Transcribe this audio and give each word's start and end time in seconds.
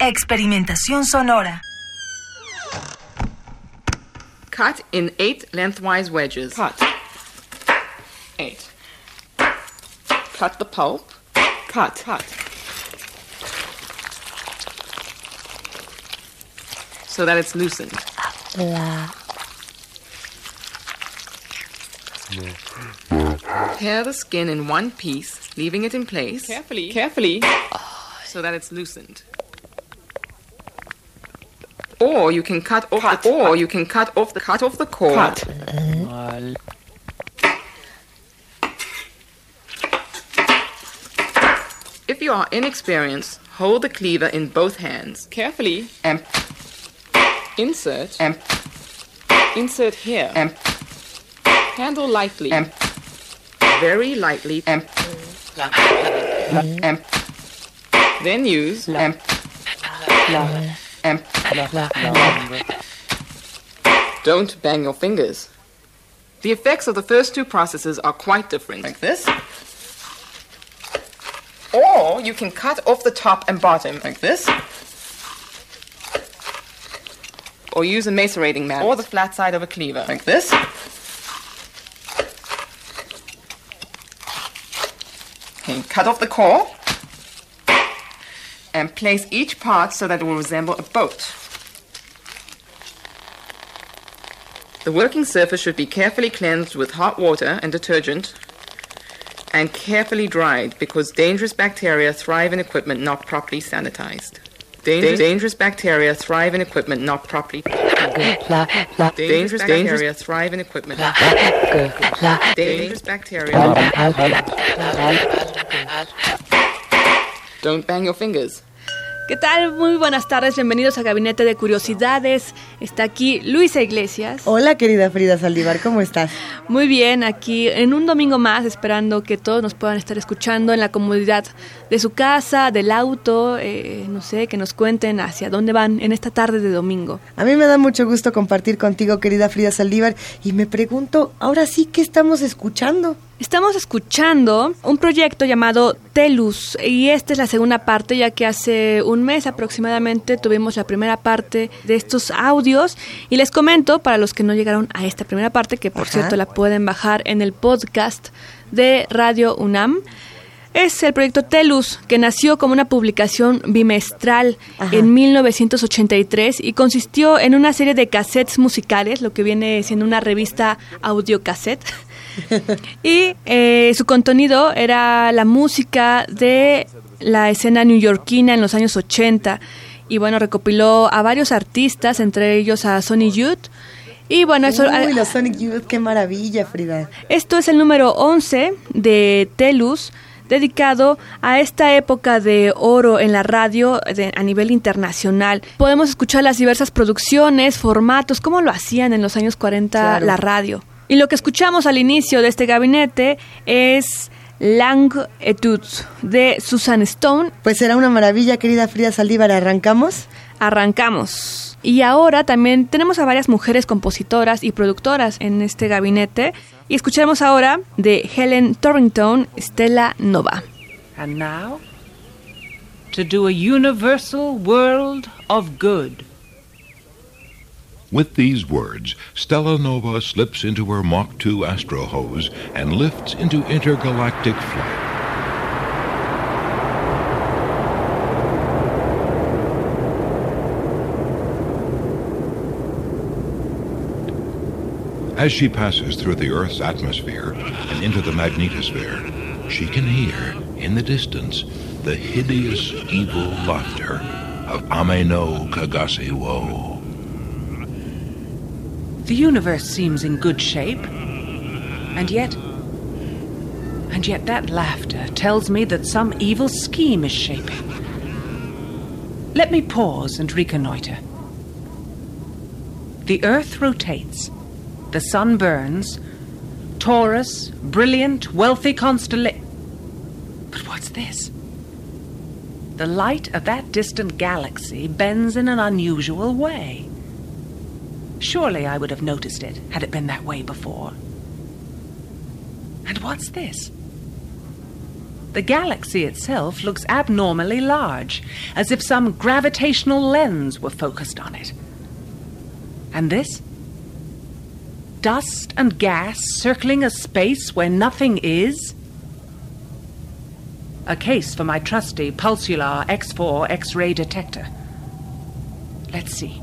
Experimentación 0.00 1.04
sonora. 1.04 1.60
Cut 4.50 4.80
in 4.92 5.12
eight 5.18 5.44
lengthwise 5.52 6.10
wedges. 6.10 6.54
Cut. 6.54 6.80
Eight. 8.38 8.70
Cut 9.36 10.58
the 10.58 10.64
pulp. 10.64 11.12
Cut. 11.68 12.02
Cut. 12.04 12.24
so 17.20 17.26
that 17.26 17.36
it's 17.36 17.54
loosened. 17.54 17.92
Tear 23.78 24.04
the 24.04 24.14
skin 24.14 24.48
in 24.48 24.68
one 24.68 24.90
piece, 24.92 25.54
leaving 25.58 25.84
it 25.84 25.92
in 25.92 26.06
place 26.06 26.46
Carefully. 26.46 26.90
Carefully. 26.90 27.42
so 28.24 28.40
that 28.40 28.54
it's 28.54 28.72
loosened. 28.72 29.22
Or 32.00 32.32
you 32.32 32.42
can 32.42 32.62
cut 32.62 32.90
off 32.92 33.22
the, 33.22 33.30
or 33.30 33.56
you 33.56 33.66
can 33.66 33.84
cut 33.86 34.16
off 34.16 34.32
the 34.32 34.40
cut 34.40 34.62
off 34.62 34.78
the 34.78 34.86
core. 34.86 35.14
Cut. 35.14 35.44
If 42.08 42.20
you 42.20 42.32
are 42.32 42.48
inexperienced, 42.50 43.38
hold 43.58 43.82
the 43.82 43.88
cleaver 43.88 44.26
in 44.26 44.48
both 44.48 44.76
hands 44.78 45.28
Carefully. 45.30 45.88
and 46.02 46.22
Insert. 47.56 48.16
and 48.20 48.38
Insert 49.56 49.94
here. 49.94 50.32
and 50.34 50.50
Handle 51.76 52.08
lightly. 52.08 52.50
and 52.52 52.72
very 53.80 54.14
lightly 54.14 54.62
and 54.66 54.86
and 56.82 56.98
Then 58.24 58.44
use. 58.44 58.88
and 58.88 59.14
and 61.04 61.22
don't 64.24 64.60
bang 64.62 64.82
your 64.82 64.94
fingers. 64.94 65.48
The 66.42 66.52
effects 66.52 66.86
of 66.86 66.94
the 66.94 67.02
first 67.02 67.34
two 67.34 67.44
processes 67.44 67.98
are 67.98 68.12
quite 68.12 68.50
different. 68.50 68.82
Like 68.82 69.00
this. 69.00 69.28
Or 71.72 72.20
you 72.20 72.34
can 72.34 72.50
cut 72.50 72.86
off 72.86 73.04
the 73.04 73.10
top 73.10 73.48
and 73.48 73.60
bottom 73.60 74.00
like 74.02 74.20
this. 74.20 74.48
Or 77.72 77.84
use 77.84 78.06
a 78.06 78.10
macerating 78.10 78.66
mat 78.66 78.82
or 78.82 78.96
the 78.96 79.02
flat 79.02 79.34
side 79.34 79.54
of 79.54 79.62
a 79.62 79.66
cleaver 79.66 80.04
like 80.08 80.24
this. 80.24 80.52
Okay, 85.62 85.82
cut 85.88 86.08
off 86.08 86.18
the 86.18 86.26
core 86.26 86.68
and 88.74 88.94
place 88.94 89.26
each 89.30 89.60
part 89.60 89.92
so 89.92 90.06
that 90.08 90.20
it 90.20 90.24
will 90.24 90.36
resemble 90.36 90.74
a 90.74 90.82
boat. 90.82 91.32
The 94.84 94.92
working 94.92 95.24
surface 95.24 95.60
should 95.60 95.76
be 95.76 95.86
carefully 95.86 96.30
cleansed 96.30 96.74
with 96.74 96.92
hot 96.92 97.18
water 97.18 97.60
and 97.62 97.70
detergent 97.70 98.32
and 99.52 99.72
carefully 99.72 100.26
dried 100.26 100.78
because 100.78 101.10
dangerous 101.10 101.52
bacteria 101.52 102.12
thrive 102.12 102.52
in 102.52 102.60
equipment 102.60 103.00
not 103.00 103.26
properly 103.26 103.60
sanitized. 103.60 104.38
Dangerous, 104.84 105.18
dangerous 105.18 105.54
bacteria 105.54 106.14
thrive 106.14 106.54
in 106.54 106.62
equipment 106.62 107.02
not 107.02 107.28
properly. 107.28 107.62
La, 108.48 108.66
la, 108.98 109.10
Dangerous 109.10 109.60
bacteria 109.60 110.14
thrive 110.14 110.54
in 110.54 110.60
equipment. 110.60 110.98
La, 110.98 112.54
Dangerous 112.54 113.02
bacteria. 113.02 113.52
Don't 117.62 117.86
bang 117.86 118.04
your 118.04 118.14
fingers. 118.14 118.62
¿Qué 119.28 119.36
tal? 119.36 119.72
Muy 119.72 119.96
buenas 119.96 120.26
tardes, 120.26 120.56
bienvenidos 120.56 120.98
a 120.98 121.02
Gabinete 121.02 121.44
de 121.44 121.54
Curiosidades. 121.54 122.52
Está 122.80 123.04
aquí 123.04 123.40
Luisa 123.42 123.80
Iglesias. 123.80 124.42
Hola 124.44 124.76
querida 124.76 125.08
Frida 125.08 125.38
Saldívar, 125.38 125.78
¿cómo 125.80 126.00
estás? 126.00 126.32
Muy 126.66 126.88
bien, 126.88 127.22
aquí 127.22 127.68
en 127.68 127.94
un 127.94 128.06
domingo 128.06 128.38
más, 128.38 128.64
esperando 128.64 129.22
que 129.22 129.36
todos 129.36 129.62
nos 129.62 129.74
puedan 129.74 129.98
estar 129.98 130.18
escuchando 130.18 130.72
en 130.72 130.80
la 130.80 130.90
comodidad 130.90 131.44
de 131.90 131.98
su 131.98 132.10
casa, 132.10 132.70
del 132.70 132.90
auto, 132.92 133.58
eh, 133.58 134.06
no 134.08 134.22
sé, 134.22 134.46
que 134.46 134.56
nos 134.56 134.72
cuenten 134.72 135.20
hacia 135.20 135.50
dónde 135.50 135.72
van 135.72 136.00
en 136.00 136.12
esta 136.12 136.30
tarde 136.30 136.60
de 136.60 136.70
domingo. 136.70 137.20
A 137.36 137.44
mí 137.44 137.56
me 137.56 137.66
da 137.66 137.78
mucho 137.78 138.06
gusto 138.06 138.32
compartir 138.32 138.78
contigo 138.78 139.18
querida 139.18 139.48
Frida 139.48 139.72
Saldívar 139.72 140.14
y 140.44 140.52
me 140.52 140.66
pregunto, 140.66 141.32
ahora 141.40 141.66
sí, 141.66 141.86
¿qué 141.86 142.00
estamos 142.00 142.42
escuchando? 142.42 143.16
Estamos 143.40 143.74
escuchando 143.74 144.74
un 144.82 144.98
proyecto 144.98 145.46
llamado 145.46 145.96
Telus 146.12 146.76
y 146.84 147.08
esta 147.08 147.32
es 147.32 147.38
la 147.38 147.46
segunda 147.46 147.80
parte 147.86 148.16
ya 148.16 148.30
que 148.30 148.44
hace 148.44 149.02
un 149.02 149.22
mes 149.22 149.46
aproximadamente 149.46 150.36
tuvimos 150.36 150.76
la 150.76 150.84
primera 150.84 151.16
parte 151.16 151.70
de 151.84 151.94
estos 151.94 152.30
audios 152.30 152.98
y 153.30 153.36
les 153.36 153.50
comento 153.50 154.00
para 154.00 154.18
los 154.18 154.34
que 154.34 154.42
no 154.42 154.52
llegaron 154.52 154.88
a 154.92 155.06
esta 155.06 155.24
primera 155.24 155.48
parte 155.48 155.78
que 155.78 155.90
por 155.90 156.02
Ajá. 156.02 156.12
cierto 156.12 156.36
la 156.36 156.46
pueden 156.46 156.84
bajar 156.84 157.22
en 157.24 157.40
el 157.40 157.54
podcast 157.54 158.28
de 158.72 159.06
Radio 159.08 159.56
UNAM. 159.56 160.00
Es 160.72 161.02
el 161.02 161.12
proyecto 161.12 161.42
Telus, 161.42 161.98
que 162.06 162.18
nació 162.18 162.56
como 162.56 162.72
una 162.72 162.84
publicación 162.84 163.60
bimestral 163.66 164.56
Ajá. 164.78 164.96
en 164.96 165.12
1983 165.12 166.60
y 166.60 166.74
consistió 166.74 167.38
en 167.40 167.54
una 167.54 167.72
serie 167.72 167.94
de 167.94 168.08
cassettes 168.08 168.58
musicales, 168.58 169.20
lo 169.20 169.32
que 169.32 169.42
viene 169.42 169.82
siendo 169.82 170.04
una 170.04 170.20
revista 170.20 170.78
audiocassette. 171.02 171.84
y 173.02 173.34
eh, 173.46 173.92
su 173.96 174.04
contenido 174.04 174.72
era 174.72 175.32
la 175.32 175.44
música 175.44 176.24
de 176.30 176.86
la 177.18 177.50
escena 177.50 177.84
neoyorquina 177.84 178.54
en 178.54 178.60
los 178.60 178.74
años 178.74 178.96
80. 178.96 179.60
Y 180.08 180.18
bueno, 180.18 180.38
recopiló 180.38 181.12
a 181.12 181.22
varios 181.22 181.52
artistas, 181.52 182.20
entre 182.20 182.56
ellos 182.56 182.84
a 182.84 183.02
Sonny 183.02 183.30
Youth. 183.30 183.68
Y 184.28 184.44
bueno, 184.44 184.68
eso, 184.68 184.84
Uy, 184.84 185.12
los 185.12 185.26
Sonic 185.26 185.58
Youth, 185.58 185.86
qué 185.88 185.98
maravilla 185.98 186.64
Frida. 186.64 187.10
esto 187.28 187.58
es 187.58 187.66
el 187.66 187.76
número 187.76 188.12
11 188.12 188.74
de 188.94 189.48
Telus, 189.56 190.12
dedicado 190.50 191.16
a 191.40 191.60
esta 191.60 191.96
época 191.96 192.40
de 192.40 192.74
oro 192.76 193.18
en 193.18 193.32
la 193.32 193.42
radio 193.42 193.98
de- 194.14 194.32
a 194.36 194.42
nivel 194.42 194.70
internacional. 194.70 195.62
Podemos 195.78 196.10
escuchar 196.10 196.42
las 196.44 196.58
diversas 196.58 196.90
producciones, 196.90 197.78
formatos, 197.78 198.42
cómo 198.42 198.60
lo 198.60 198.70
hacían 198.70 199.14
en 199.14 199.22
los 199.22 199.38
años 199.38 199.56
40 199.56 199.98
Claro. 200.00 200.26
la 200.26 200.36
radio. 200.36 200.84
Y 201.08 201.16
lo 201.16 201.26
que 201.28 201.34
escuchamos 201.34 201.86
al 201.86 201.96
inicio 201.96 202.42
de 202.42 202.48
este 202.48 202.66
gabinete 202.66 203.38
es 203.66 204.30
Lang 204.58 205.12
Etudes 205.40 206.06
de 206.22 206.58
Susan 206.62 207.00
Stone. 207.02 207.50
Pues 207.62 207.78
será 207.78 207.96
una 207.96 208.10
maravilla 208.10 208.58
querida 208.58 208.86
Frida 208.88 209.10
Saldívar, 209.10 209.50
¿arrancamos? 209.50 210.26
Arrancamos. 210.58 211.76
Y 211.82 212.02
ahora 212.02 212.44
también 212.44 212.86
tenemos 212.86 213.18
a 213.18 213.24
varias 213.24 213.48
mujeres 213.48 213.86
compositoras 213.86 214.62
y 214.62 214.72
productoras 214.72 215.36
en 215.40 215.62
este 215.62 215.88
gabinete. 215.88 216.52
Y 216.90 216.96
escuchamos 216.96 217.40
ahora 217.40 217.80
de 217.98 218.28
Helen 218.34 218.74
Thorington, 218.74 219.46
Stella 219.56 220.16
Nova. 220.18 220.64
And 221.16 221.38
now, 221.38 221.78
to 223.12 223.22
do 223.22 223.46
a 223.46 223.52
universal 223.52 224.58
world 224.58 225.30
of 225.48 225.78
good. 225.78 226.24
With 228.10 228.34
these 228.34 228.68
words, 228.68 229.14
Stella 229.34 229.78
Nova 229.78 230.20
slips 230.20 230.64
into 230.64 230.84
her 230.86 231.04
Mach 231.04 231.38
2 231.38 231.64
astro 231.64 232.06
hose 232.06 232.50
and 232.74 232.96
lifts 232.96 233.34
into 233.34 233.64
intergalactic 233.68 234.56
flight. 234.56 235.19
As 245.40 245.50
she 245.50 245.70
passes 245.70 246.16
through 246.16 246.34
the 246.34 246.50
Earth's 246.50 246.82
atmosphere 246.82 247.54
and 247.54 248.04
into 248.04 248.20
the 248.20 248.30
magnetosphere, 248.30 249.70
she 249.70 249.86
can 249.86 250.04
hear, 250.04 250.54
in 250.76 250.94
the 250.94 251.02
distance, 251.02 251.64
the 252.02 252.14
hideous, 252.14 252.92
evil 253.10 253.48
laughter 253.66 254.16
of 254.70 254.82
Ameno 254.90 255.66
Kagase 255.70 256.30
Wo. 256.30 257.00
The 259.24 259.34
universe 259.34 259.84
seems 259.84 260.24
in 260.24 260.36
good 260.36 260.60
shape. 260.60 261.02
And 261.06 262.30
yet, 262.30 262.54
And 264.12 264.26
yet 264.26 264.44
that 264.44 264.68
laughter 264.68 265.26
tells 265.28 265.70
me 265.70 265.86
that 265.86 266.04
some 266.06 266.34
evil 266.38 266.68
scheme 266.68 267.24
is 267.24 267.32
shaping. 267.32 267.88
Let 269.54 269.72
me 269.72 269.80
pause 269.80 270.38
and 270.38 270.52
reconnoiter. 270.52 271.16
The 273.24 273.42
Earth 273.42 273.80
rotates, 273.80 274.50
the 275.12 275.20
sun 275.20 275.56
burns. 275.56 276.20
Taurus, 276.98 277.68
brilliant, 277.70 278.52
wealthy 278.52 278.94
constellation. 278.94 279.66
But 280.70 280.86
what's 280.86 281.10
this? 281.10 281.50
The 282.96 283.06
light 283.06 283.54
of 283.54 283.64
that 283.64 283.92
distant 283.92 284.36
galaxy 284.36 285.08
bends 285.08 285.56
in 285.56 285.68
an 285.68 285.78
unusual 285.78 286.54
way. 286.54 287.08
Surely 288.38 288.86
I 288.86 288.98
would 288.98 289.10
have 289.10 289.22
noticed 289.22 289.62
it 289.62 289.80
had 289.90 290.02
it 290.02 290.10
been 290.10 290.26
that 290.26 290.44
way 290.44 290.62
before. 290.62 291.12
And 293.06 293.18
what's 293.18 293.50
this? 293.50 293.90
The 295.52 295.62
galaxy 295.62 296.24
itself 296.24 296.84
looks 296.84 297.04
abnormally 297.08 297.80
large, 297.80 298.42
as 298.76 298.92
if 298.92 299.02
some 299.02 299.32
gravitational 299.32 300.20
lens 300.22 300.78
were 300.78 300.90
focused 300.90 301.40
on 301.40 301.54
it. 301.54 301.72
And 303.12 303.30
this? 303.30 303.60
Dust 305.20 305.74
and 305.76 305.98
gas 305.98 306.38
circling 306.40 307.04
a 307.04 307.10
space 307.10 307.76
where 307.76 307.90
nothing 307.90 308.38
is? 308.38 308.94
A 311.06 311.14
case 311.14 311.54
for 311.54 311.62
my 311.64 311.78
trusty 311.78 312.32
Pulsular 312.32 313.06
X4 313.06 313.68
X 313.68 313.94
ray 313.94 314.14
detector. 314.14 314.66
Let's 316.10 316.32
see. 316.32 316.62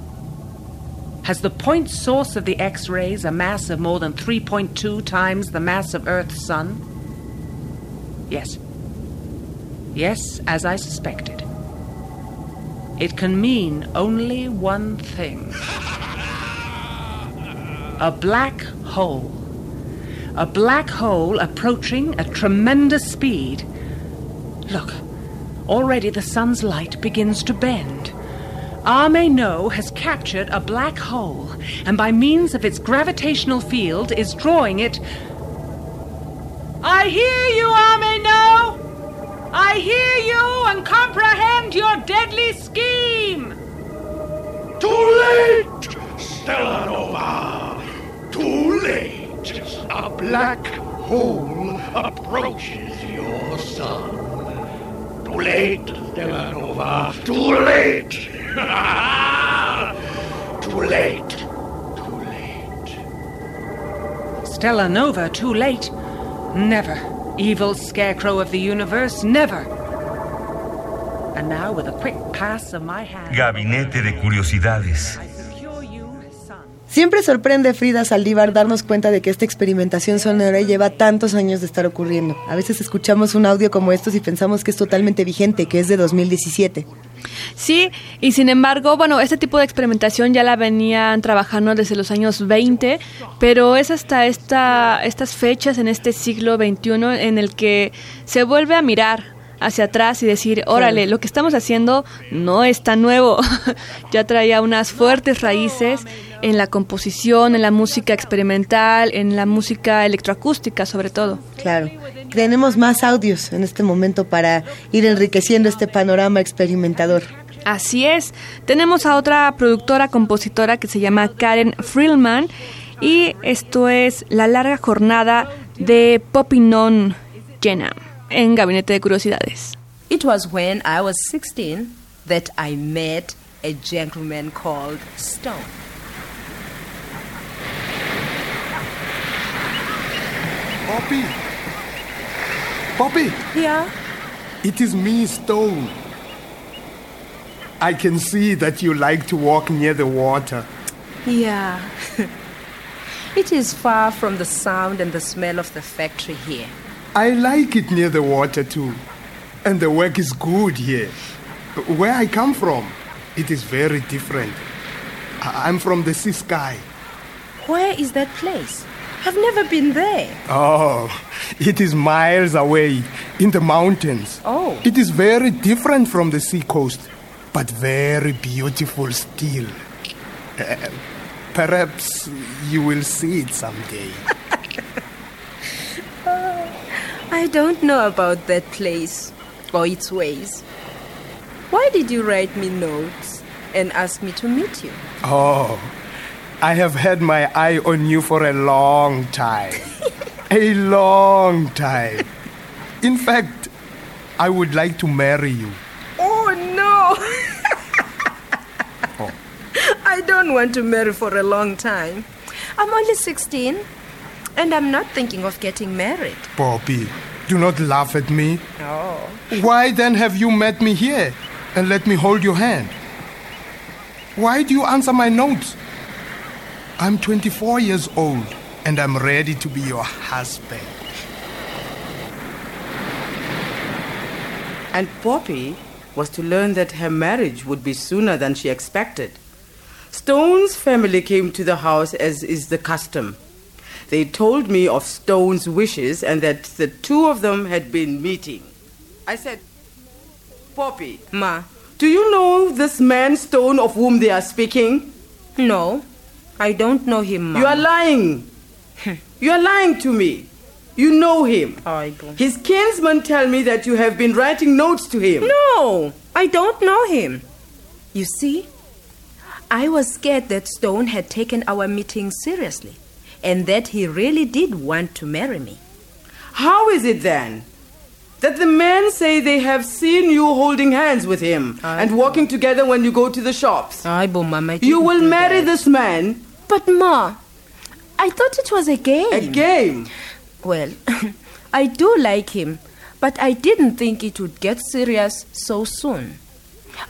Has 1.24 1.42
the 1.42 1.52
point 1.52 1.92
source 1.92 2.36
of 2.36 2.46
the 2.46 2.58
X 2.58 2.90
rays 2.90 3.26
a 3.26 3.32
mass 3.32 3.70
of 3.70 3.80
more 3.80 4.00
than 4.00 4.14
3.2 4.14 5.06
times 5.06 5.52
the 5.52 5.60
mass 5.60 5.94
of 5.94 6.08
Earth's 6.08 6.44
sun? 6.44 6.82
Yes. 8.32 8.58
Yes, 9.94 10.40
as 10.48 10.66
I 10.66 10.78
suspected. 10.78 11.44
It 13.00 13.18
can 13.18 13.40
mean 13.40 13.88
only 13.94 14.50
one 14.50 14.98
thing 14.98 15.54
a 18.00 18.12
black 18.12 18.62
hole. 18.62 19.32
A 20.36 20.46
black 20.46 20.90
hole 20.90 21.40
approaching 21.40 22.20
at 22.20 22.34
tremendous 22.34 23.12
speed. 23.12 23.64
Look, 24.70 24.94
already 25.68 26.10
the 26.10 26.22
sun's 26.22 26.64
light 26.64 27.02
begins 27.02 27.44
to 27.44 27.54
bend. 27.54 28.14
Arme 28.86 29.34
No 29.34 29.70
has 29.70 29.92
captured 29.92 30.48
a 30.50 30.60
black 30.60 30.98
hole, 30.98 31.52
and 31.86 31.98
by 31.98 32.12
means 32.12 32.54
of 32.54 32.64
its 32.64 32.80
gravitational 32.80 33.60
field 33.60 34.12
is 34.12 34.34
drawing 34.34 34.80
it. 34.80 35.00
I 36.84 37.10
hear 37.10 37.48
you, 37.58 37.68
Arme 37.68 38.24
No! 38.24 39.50
I 39.52 39.80
hear 39.80 40.18
you 40.26 40.66
and 40.68 40.86
comprehend 40.86 41.74
your 41.74 41.98
deadly 42.06 42.54
scheme! 42.54 43.57
Black 50.18 50.66
hole 50.66 51.80
approaches 51.94 53.04
your 53.04 53.58
sun. 53.60 54.10
Too 55.26 55.34
late, 55.34 55.86
Stellanova! 55.86 57.14
Too 57.24 57.54
late! 57.70 58.12
too 60.64 60.82
late! 60.82 61.30
Too 61.98 62.18
late! 62.34 62.90
Stella 64.48 64.90
Nova, 64.90 65.30
too 65.30 65.54
late. 65.54 65.92
Never. 66.56 66.98
Evil 67.38 67.76
scarecrow 67.76 68.40
of 68.40 68.50
the 68.50 68.60
universe, 68.60 69.24
never. 69.24 69.60
And 71.38 71.50
now, 71.50 71.72
with 71.72 71.88
a 71.88 71.92
quick 71.92 72.16
pass 72.34 72.74
of 72.74 72.82
my 72.82 73.04
hand. 73.04 73.36
Gabinete 73.36 74.02
de 74.02 74.12
Curiosidades. 74.14 75.20
Siempre 76.98 77.22
sorprende 77.22 77.76
Frida 77.76 78.06
Saldívar 78.06 78.54
darnos 78.54 78.82
cuenta 78.82 79.12
de 79.12 79.22
que 79.22 79.30
esta 79.30 79.46
experimentación 79.46 80.18
sonora 80.18 80.62
lleva 80.62 80.90
tantos 80.90 81.36
años 81.36 81.60
de 81.60 81.68
estar 81.68 81.86
ocurriendo. 81.86 82.36
A 82.50 82.56
veces 82.56 82.82
escuchamos 82.82 83.36
un 83.36 83.46
audio 83.46 83.70
como 83.70 83.92
estos 83.92 84.16
y 84.16 84.20
pensamos 84.20 84.64
que 84.64 84.72
es 84.72 84.78
totalmente 84.78 85.24
vigente, 85.24 85.68
que 85.68 85.80
es 85.80 85.88
de 85.90 85.96
2017. 85.96 86.88
Sí, 87.56 87.92
y 88.20 88.32
sin 88.32 88.50
embargo, 88.50 88.98
bueno, 88.98 89.20
este 89.20 89.38
tipo 89.38 89.60
de 89.60 89.64
experimentación 89.64 90.34
ya 90.34 90.42
la 90.42 90.56
venían 90.56 91.22
trabajando 91.22 91.76
desde 91.76 91.96
los 91.96 92.10
años 92.10 92.48
20, 92.48 93.00
pero 93.40 93.76
es 93.76 93.92
hasta 93.92 94.26
esta, 94.26 95.00
estas 95.04 95.36
fechas 95.36 95.78
en 95.78 95.88
este 95.88 96.14
siglo 96.14 96.56
XXI 96.56 96.94
en 96.94 97.38
el 97.38 97.54
que 97.54 97.92
se 98.26 98.42
vuelve 98.42 98.74
a 98.74 98.82
mirar 98.82 99.37
hacia 99.60 99.86
atrás 99.86 100.22
y 100.24 100.26
decir, 100.26 100.64
órale, 100.68 101.08
lo 101.08 101.20
que 101.20 101.28
estamos 101.28 101.54
haciendo 101.54 102.06
no 102.32 102.64
es 102.64 102.84
tan 102.84 103.02
nuevo. 103.02 103.40
ya 104.12 104.26
traía 104.26 104.62
unas 104.62 104.92
fuertes 104.92 105.42
raíces 105.42 106.02
en 106.42 106.58
la 106.58 106.68
composición, 106.68 107.56
en 107.56 107.62
la 107.62 107.72
música 107.72 108.14
experimental, 108.14 109.12
en 109.14 109.36
la 109.36 109.46
música 109.46 110.06
electroacústica 110.06 110.86
sobre 110.86 111.10
todo. 111.10 111.40
Claro. 111.62 111.90
Tenemos 112.32 112.78
más 112.78 113.04
audios 113.04 113.54
en 113.54 113.64
este 113.64 113.84
momento 113.84 114.28
para 114.28 114.64
ir 114.92 115.06
enriqueciendo 115.06 115.70
este 115.70 115.88
panorama 115.88 116.40
experimentador. 116.40 117.24
Así 117.66 118.06
es. 118.06 118.34
Tenemos 118.66 119.06
a 119.06 119.18
otra 119.18 119.54
productora 119.58 120.08
compositora 120.08 120.78
que 120.78 120.88
se 120.88 121.00
llama 121.00 121.30
Karen 121.36 121.76
Frillman 121.80 122.48
y 123.02 123.36
esto 123.44 123.90
es 123.90 124.26
La 124.30 124.48
larga 124.48 124.78
jornada 124.78 125.50
de 125.78 126.22
Popinon 126.32 127.16
Jenna 127.62 127.92
en 128.30 128.56
Gabinete 128.56 128.94
de 128.94 129.00
Curiosidades. 129.00 129.76
It 130.10 130.24
was 130.24 130.48
when 130.52 130.82
I 130.86 131.02
was 131.02 131.16
16 131.30 131.94
that 132.26 132.50
I 132.58 132.76
met 132.76 133.36
a 133.64 133.74
gentleman 133.74 134.52
called 134.52 135.00
Stone. 135.16 135.64
Poppy! 140.88 141.24
Poppy! 142.98 143.60
Yeah? 143.60 143.90
It 144.64 144.80
is 144.82 144.96
me, 144.96 145.26
Stone. 145.26 145.90
I 147.80 147.94
can 147.94 148.18
see 148.18 148.56
that 148.56 148.82
you 148.82 148.94
like 148.94 149.28
to 149.28 149.36
walk 149.36 149.70
near 149.70 149.94
the 149.94 150.08
water. 150.08 150.66
Yeah. 151.26 151.80
it 153.36 153.52
is 153.52 153.74
far 153.74 154.12
from 154.12 154.38
the 154.38 154.46
sound 154.46 155.00
and 155.00 155.12
the 155.12 155.20
smell 155.20 155.60
of 155.60 155.74
the 155.74 155.82
factory 155.82 156.36
here. 156.36 156.68
I 157.18 157.32
like 157.32 157.76
it 157.76 157.90
near 157.90 158.10
the 158.10 158.22
water 158.22 158.64
too. 158.64 158.94
And 159.66 159.80
the 159.80 159.90
work 159.90 160.20
is 160.20 160.34
good 160.34 160.78
here. 160.78 161.10
Where 161.98 162.14
I 162.14 162.28
come 162.28 162.54
from, 162.54 162.88
it 163.36 163.50
is 163.50 163.64
very 163.64 164.02
different. 164.02 164.54
I'm 165.42 165.80
from 165.80 166.04
the 166.04 166.14
sea 166.14 166.32
sky. 166.32 166.78
Where 167.66 168.00
is 168.00 168.12
that 168.12 168.28
place? 168.36 168.86
I've 169.26 169.34
never 169.36 169.68
been 169.68 169.94
there. 169.94 170.30
Oh, 170.48 171.10
it 171.60 171.82
is 171.82 171.96
miles 171.96 172.54
away 172.54 173.02
in 173.40 173.50
the 173.50 173.62
mountains. 173.62 174.40
Oh. 174.46 174.80
It 174.86 174.96
is 174.96 175.10
very 175.10 175.50
different 175.50 176.10
from 176.10 176.30
the 176.30 176.40
sea 176.40 176.62
coast, 176.62 177.02
but 177.52 177.68
very 177.72 178.34
beautiful 178.34 179.12
still. 179.12 179.66
Uh, 180.60 180.90
perhaps 181.56 182.30
you 182.70 182.84
will 182.84 183.02
see 183.02 183.40
it 183.40 183.50
someday. 183.50 184.12
I 187.30 187.48
don't 187.48 187.84
know 187.84 188.08
about 188.08 188.48
that 188.48 188.64
place 188.72 189.34
or 189.74 189.86
its 189.86 190.12
ways. 190.12 190.62
Why 191.72 191.90
did 191.92 192.10
you 192.10 192.24
write 192.24 192.56
me 192.56 192.70
notes 192.70 193.44
and 193.76 193.92
ask 193.94 194.24
me 194.24 194.32
to 194.34 194.48
meet 194.48 194.84
you? 194.84 194.92
Oh, 195.24 195.80
I 196.62 196.74
have 196.76 196.96
had 196.96 197.22
my 197.22 197.52
eye 197.54 197.80
on 197.80 198.06
you 198.06 198.22
for 198.22 198.46
a 198.46 198.54
long 198.54 199.26
time. 199.28 199.74
a 200.52 200.74
long 200.74 201.70
time. 201.72 202.26
In 203.04 203.18
fact, 203.18 203.68
I 204.40 204.50
would 204.50 204.74
like 204.74 204.98
to 205.00 205.08
marry 205.08 205.52
you. 205.52 205.72
Oh 206.20 206.54
no! 206.76 207.16
Oh. 209.20 209.32
I 210.06 210.22
don't 210.22 210.54
want 210.54 210.76
to 210.76 210.84
marry 210.84 211.12
for 211.12 211.36
a 211.36 211.42
long 211.42 211.76
time. 211.76 212.24
I'm 212.78 212.94
only 212.94 213.16
16 213.16 213.84
and 214.58 214.74
I'm 214.74 214.92
not 214.92 215.08
thinking 215.12 215.46
of 215.46 215.60
getting 215.60 215.96
married. 215.96 216.36
Bobby, 216.58 217.08
do 217.48 217.58
not 217.58 217.80
laugh 217.80 218.16
at 218.16 218.30
me. 218.30 218.60
No. 218.80 219.30
Why 219.62 219.92
then 219.92 220.16
have 220.16 220.36
you 220.36 220.52
met 220.52 220.82
me 220.82 220.94
here 220.94 221.34
and 221.76 221.88
let 221.88 222.06
me 222.08 222.16
hold 222.16 222.44
your 222.44 222.56
hand? 222.56 222.90
Why 224.36 224.64
do 224.64 224.74
you 224.74 224.84
answer 224.84 225.14
my 225.14 225.30
notes? 225.30 225.76
I'm 227.00 227.18
24 227.20 227.80
years 227.80 228.10
old 228.18 228.46
and 228.84 229.00
I'm 229.00 229.16
ready 229.18 229.54
to 229.56 229.70
be 229.70 229.82
your 229.82 230.04
husband. 230.04 230.82
And 234.94 235.08
Poppy 235.22 235.76
was 236.16 236.30
to 236.32 236.42
learn 236.42 236.74
that 236.74 236.94
her 236.94 237.12
marriage 237.12 237.64
would 237.66 237.84
be 237.84 237.94
sooner 237.94 238.36
than 238.38 238.56
she 238.56 238.70
expected. 238.70 239.32
Stone's 240.10 240.76
family 240.76 241.22
came 241.22 241.52
to 241.52 241.64
the 241.64 241.76
house 241.76 242.16
as 242.16 242.42
is 242.42 242.70
the 242.70 242.80
custom. 242.80 243.38
They 244.10 244.24
told 244.24 244.70
me 244.70 244.88
of 244.88 245.04
Stone's 245.04 245.68
wishes 245.68 246.24
and 246.24 246.42
that 246.42 246.64
the 246.64 246.88
two 246.88 247.28
of 247.28 247.42
them 247.42 247.66
had 247.66 247.92
been 247.92 248.22
meeting. 248.22 248.64
I 249.28 249.36
said, 249.36 249.60
Poppy, 250.76 251.20
Ma, 251.32 251.64
do 251.98 252.08
you 252.08 252.32
know 252.32 252.70
this 252.70 253.02
man 253.02 253.36
Stone 253.36 253.80
of 253.80 253.96
whom 253.96 254.20
they 254.20 254.30
are 254.30 254.42
speaking? 254.42 255.14
no, 255.58 256.06
I 256.60 256.72
don't 256.72 257.06
know 257.06 257.22
him, 257.22 257.52
Ma. 257.54 257.60
You 257.60 257.66
are 257.66 257.76
lying. 257.76 258.50
you 259.40 259.52
are 259.52 259.62
lying 259.62 260.00
to 260.00 260.14
me. 260.14 260.46
You 260.96 261.12
know 261.12 261.44
him. 261.44 261.74
Aibo. 261.86 262.38
His 262.38 262.58
kinsmen 262.58 263.24
tell 263.24 263.48
me 263.48 263.62
that 263.64 263.86
you 263.86 263.96
have 263.96 264.18
been 264.18 264.34
writing 264.34 264.78
notes 264.78 265.08
to 265.10 265.20
him. 265.20 265.48
No, 265.48 266.14
I 266.36 266.48
don't 266.48 266.82
know 266.82 267.06
him. 267.08 267.42
You 268.14 268.26
see, 268.26 268.68
I 269.70 269.90
was 269.90 270.14
scared 270.14 270.48
that 270.50 270.68
Stone 270.68 271.08
had 271.08 271.30
taken 271.30 271.64
our 271.68 271.88
meeting 271.88 272.32
seriously 272.32 272.96
and 273.44 273.66
that 273.66 273.90
he 273.90 274.08
really 274.08 274.46
did 274.46 274.76
want 274.76 275.16
to 275.16 275.26
marry 275.26 275.60
me. 275.60 275.78
How 276.54 276.90
is 276.90 277.04
it 277.04 277.22
then 277.22 277.64
that 278.40 278.58
the 278.58 278.66
men 278.66 279.12
say 279.12 279.40
they 279.40 279.60
have 279.60 279.86
seen 279.86 280.30
you 280.32 280.46
holding 280.46 280.92
hands 280.92 281.26
with 281.28 281.40
him 281.42 281.80
and 281.84 282.18
walking 282.18 282.48
together 282.48 282.86
when 282.86 283.04
you 283.04 283.12
go 283.12 283.30
to 283.30 283.42
the 283.42 283.54
shops? 283.54 284.04
Aibo, 284.06 284.48
Mama. 284.48 284.74
I 284.74 284.80
You 284.82 285.02
will 285.02 285.22
marry 285.22 285.62
that. 285.62 285.66
this 285.66 285.88
man. 285.88 286.44
But, 286.68 286.88
Ma, 286.88 287.36
I 288.20 288.30
thought 288.30 288.58
it 288.60 288.72
was 288.72 288.88
a 288.88 288.98
game. 288.98 289.32
A 289.34 289.48
game? 289.48 290.08
Well, 290.64 290.92
I 291.74 291.86
do 291.88 292.16
like 292.18 292.50
him, 292.52 292.80
but 293.20 293.40
I 293.40 293.54
didn't 293.54 293.98
think 293.98 294.24
it 294.24 294.40
would 294.40 294.60
get 294.60 294.80
serious 294.82 295.46
so 295.52 295.84
soon. 295.84 296.40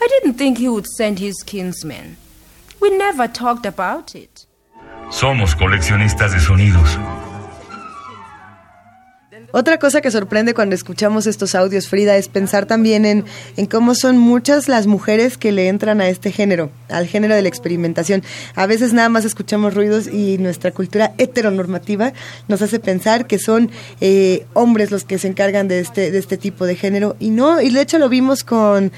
I 0.01 0.07
didn't 0.07 0.33
think 0.33 0.57
he 0.57 0.67
would 0.69 0.85
send 0.87 1.19
his 1.19 1.41
kinsmen. 1.45 2.17
We 2.79 2.89
never 2.97 3.27
talked 3.27 3.65
about 3.65 4.13
it. 4.15 4.45
Somos 5.09 5.55
coleccionistas 5.55 6.33
de 6.33 6.39
sonidos. 6.39 6.99
Otra 9.53 9.79
cosa 9.79 10.01
que 10.01 10.11
sorprende 10.11 10.53
cuando 10.53 10.75
escuchamos 10.75 11.25
estos 11.25 11.55
audios, 11.55 11.87
Frida, 11.87 12.17
es 12.17 12.27
pensar 12.27 12.65
también 12.65 13.05
en, 13.05 13.23
en 13.55 13.65
cómo 13.65 13.95
son 13.95 14.17
muchas 14.17 14.67
las 14.67 14.87
mujeres 14.87 15.37
que 15.37 15.53
le 15.53 15.69
entran 15.69 16.01
a 16.01 16.09
este 16.09 16.33
género, 16.33 16.69
al 16.89 17.07
género 17.07 17.33
de 17.33 17.41
la 17.41 17.47
experimentación. 17.47 18.23
A 18.55 18.67
veces 18.67 18.91
nada 18.91 19.07
más 19.07 19.23
escuchamos 19.23 19.73
ruidos 19.73 20.07
y 20.07 20.37
nuestra 20.37 20.71
cultura 20.71 21.13
heteronormativa 21.17 22.11
nos 22.49 22.61
hace 22.61 22.79
pensar 22.79 23.25
que 23.25 23.39
son 23.39 23.71
eh, 24.01 24.45
hombres 24.53 24.91
los 24.91 25.05
que 25.05 25.17
se 25.17 25.29
encargan 25.29 25.69
de 25.69 25.79
este, 25.79 26.11
de 26.11 26.19
este 26.19 26.37
tipo 26.37 26.65
de 26.65 26.75
género. 26.75 27.15
Y 27.19 27.29
no, 27.29 27.61
y 27.61 27.69
de 27.69 27.81
hecho 27.81 27.99
lo 27.99 28.09
vimos 28.09 28.43
con, 28.43 28.91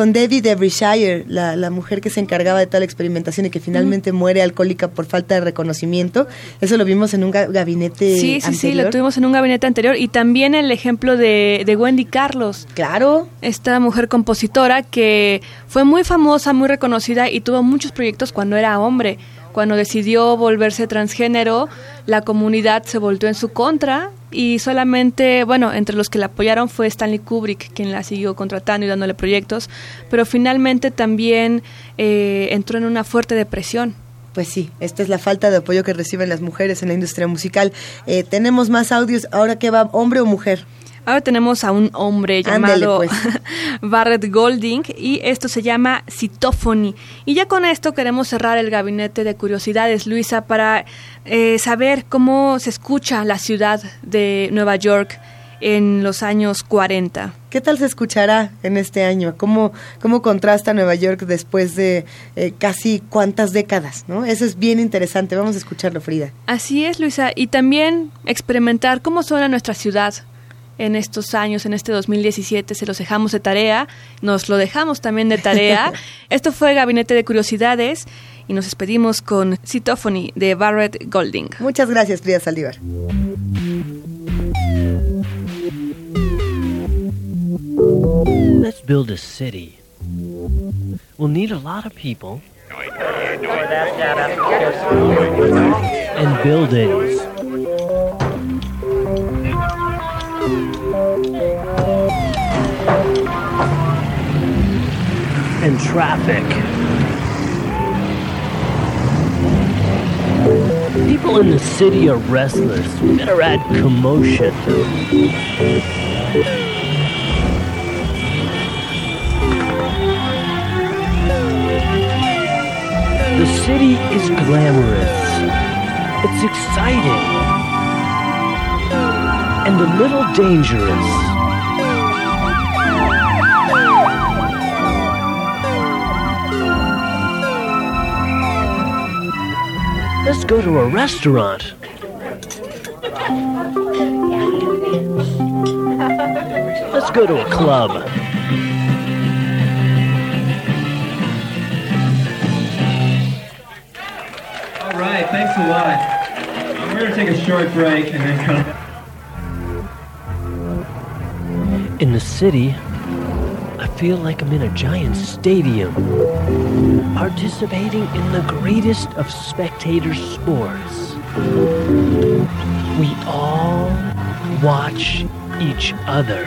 con 0.00 0.14
Debbie 0.14 0.40
Derbyshire, 0.40 1.24
la, 1.28 1.56
la 1.56 1.68
mujer 1.68 2.00
que 2.00 2.08
se 2.08 2.20
encargaba 2.20 2.58
de 2.58 2.66
toda 2.66 2.78
la 2.80 2.86
experimentación 2.86 3.44
y 3.44 3.50
que 3.50 3.60
finalmente 3.60 4.12
muere 4.12 4.40
alcohólica 4.40 4.88
por 4.88 5.04
falta 5.04 5.34
de 5.34 5.42
reconocimiento. 5.42 6.26
Eso 6.62 6.78
lo 6.78 6.86
vimos 6.86 7.12
en 7.12 7.22
un 7.22 7.30
ga- 7.30 7.52
gabinete 7.52 8.14
Sí, 8.16 8.40
sí, 8.40 8.54
sí, 8.54 8.66
anterior. 8.68 8.84
lo 8.86 8.90
tuvimos 8.90 9.18
en 9.18 9.26
un 9.26 9.32
gabinete 9.32 9.66
anterior 9.66 9.96
y 9.96 10.08
también 10.08 10.54
el 10.54 10.70
ejemplo 10.70 11.18
de, 11.18 11.64
de 11.66 11.76
Wendy 11.76 12.06
Carlos. 12.06 12.66
Claro. 12.72 13.28
Esta 13.42 13.78
mujer 13.78 14.08
compositora 14.08 14.82
que 14.82 15.42
fue 15.68 15.84
muy 15.84 16.02
famosa, 16.02 16.54
muy 16.54 16.68
reconocida 16.68 17.28
y 17.28 17.42
tuvo 17.42 17.62
muchos 17.62 17.92
proyectos 17.92 18.32
cuando 18.32 18.56
era 18.56 18.80
hombre. 18.80 19.18
Cuando 19.52 19.76
decidió 19.76 20.36
volverse 20.38 20.86
transgénero, 20.86 21.68
la 22.06 22.22
comunidad 22.22 22.84
se 22.84 22.96
volvió 22.96 23.28
en 23.28 23.34
su 23.34 23.50
contra 23.50 24.12
y 24.30 24.58
solamente, 24.58 25.44
bueno, 25.44 25.72
entre 25.72 25.96
los 25.96 26.08
que 26.08 26.18
la 26.18 26.26
apoyaron 26.26 26.68
fue 26.68 26.86
Stanley 26.86 27.18
Kubrick, 27.18 27.72
quien 27.72 27.90
la 27.90 28.02
siguió 28.02 28.36
contratando 28.36 28.86
y 28.86 28.88
dándole 28.88 29.14
proyectos, 29.14 29.68
pero 30.08 30.24
finalmente 30.24 30.90
también 30.90 31.62
eh, 31.98 32.48
entró 32.52 32.78
en 32.78 32.84
una 32.84 33.04
fuerte 33.04 33.34
depresión. 33.34 33.94
Pues 34.32 34.46
sí, 34.48 34.70
esta 34.78 35.02
es 35.02 35.08
la 35.08 35.18
falta 35.18 35.50
de 35.50 35.56
apoyo 35.56 35.82
que 35.82 35.92
reciben 35.92 36.28
las 36.28 36.40
mujeres 36.40 36.82
en 36.82 36.88
la 36.88 36.94
industria 36.94 37.26
musical. 37.26 37.72
Eh, 38.06 38.22
tenemos 38.22 38.70
más 38.70 38.92
audios. 38.92 39.26
Ahora 39.32 39.58
que 39.58 39.70
va, 39.70 39.90
hombre 39.92 40.20
o 40.20 40.26
mujer. 40.26 40.64
Ahora 41.06 41.20
tenemos 41.20 41.64
a 41.64 41.72
un 41.72 41.90
hombre 41.94 42.42
llamado 42.42 42.98
pues. 42.98 43.10
Barrett 43.80 44.30
Golding 44.30 44.82
y 44.96 45.20
esto 45.22 45.48
se 45.48 45.62
llama 45.62 46.04
Citophony. 46.08 46.94
Y 47.24 47.34
ya 47.34 47.46
con 47.46 47.64
esto 47.64 47.94
queremos 47.94 48.28
cerrar 48.28 48.58
el 48.58 48.70
gabinete 48.70 49.24
de 49.24 49.34
curiosidades, 49.34 50.06
Luisa, 50.06 50.42
para 50.46 50.84
eh, 51.24 51.58
saber 51.58 52.04
cómo 52.08 52.58
se 52.58 52.70
escucha 52.70 53.24
la 53.24 53.38
ciudad 53.38 53.82
de 54.02 54.48
Nueva 54.52 54.76
York 54.76 55.18
en 55.60 56.02
los 56.02 56.22
años 56.22 56.62
40. 56.62 57.34
¿Qué 57.50 57.60
tal 57.60 57.78
se 57.78 57.84
escuchará 57.84 58.52
en 58.62 58.76
este 58.76 59.04
año? 59.04 59.34
¿Cómo, 59.36 59.72
cómo 60.00 60.22
contrasta 60.22 60.72
Nueva 60.72 60.94
York 60.94 61.22
después 61.26 61.74
de 61.74 62.06
eh, 62.36 62.52
casi 62.58 63.02
cuántas 63.08 63.52
décadas? 63.52 64.04
¿no? 64.08 64.24
Eso 64.24 64.44
es 64.44 64.58
bien 64.58 64.80
interesante. 64.80 65.36
Vamos 65.36 65.56
a 65.56 65.58
escucharlo, 65.58 66.00
Frida. 66.00 66.32
Así 66.46 66.84
es, 66.84 67.00
Luisa, 67.00 67.30
y 67.34 67.48
también 67.48 68.10
experimentar 68.24 69.02
cómo 69.02 69.22
suena 69.22 69.48
nuestra 69.48 69.74
ciudad 69.74 70.14
en 70.80 70.96
estos 70.96 71.34
años, 71.34 71.66
en 71.66 71.74
este 71.74 71.92
2017, 71.92 72.74
se 72.74 72.86
los 72.86 72.96
dejamos 72.96 73.32
de 73.32 73.40
tarea, 73.40 73.86
nos 74.22 74.48
lo 74.48 74.56
dejamos 74.56 75.02
también 75.02 75.28
de 75.28 75.36
tarea. 75.36 75.92
Esto 76.30 76.52
fue 76.52 76.72
Gabinete 76.72 77.12
de 77.12 77.22
Curiosidades 77.22 78.06
y 78.48 78.54
nos 78.54 78.64
despedimos 78.64 79.20
con 79.20 79.58
Citophony 79.62 80.32
de 80.34 80.54
Barrett 80.54 80.96
Golding. 81.04 81.50
Muchas 81.58 81.90
gracias, 81.90 82.22
Frida 82.22 82.40
Saldívar. 82.40 82.76
Let's 88.62 88.80
build 88.80 89.10
a 89.10 89.18
city. 89.18 89.78
We'll 91.18 91.28
need 91.28 91.52
a 91.52 91.58
lot 91.58 91.84
of 91.84 91.94
people 91.94 92.40
and 96.16 96.42
buildings. 96.42 97.39
And 105.70 105.78
traffic. 105.78 106.42
People 111.06 111.38
in 111.38 111.50
the 111.50 111.60
city 111.60 112.08
are 112.08 112.16
restless. 112.16 113.00
We 113.00 113.18
better 113.18 113.40
add 113.40 113.60
commotion. 113.80 114.52
The 123.38 123.46
city 123.64 123.92
is 124.16 124.28
glamorous. 124.28 125.20
It's 126.24 126.42
exciting. 126.42 127.22
And 129.68 129.80
a 129.80 130.02
little 130.02 130.24
dangerous. 130.34 131.29
Let's 140.24 140.44
go 140.44 140.60
to 140.60 140.78
a 140.80 140.88
restaurant. 140.88 141.72
Let's 146.92 147.10
go 147.10 147.26
to 147.26 147.40
a 147.40 147.50
club. 147.50 147.90
All 154.82 155.00
right, 155.00 155.26
thanks 155.30 155.56
a 155.56 155.66
lot. 155.68 155.98
We're 156.88 157.00
going 157.00 157.10
to 157.10 157.16
take 157.16 157.30
a 157.30 157.40
short 157.44 157.72
break 157.72 158.12
and 158.12 158.22
then 158.22 158.44
come. 158.44 158.62
back. 158.62 158.76
In 162.02 162.12
the 162.12 162.20
city, 162.20 162.74
feel 164.00 164.16
like 164.16 164.40
I'm 164.40 164.50
in 164.50 164.62
a 164.62 164.74
giant 164.74 165.14
stadium, 165.14 165.92
participating 167.14 168.00
in 168.00 168.32
the 168.32 168.42
greatest 168.48 169.10
of 169.18 169.30
spectator 169.30 170.14
sports. 170.14 171.12
We 172.98 173.14
all 173.26 173.90
watch 174.62 175.26
each 175.60 175.92
other. 176.06 176.46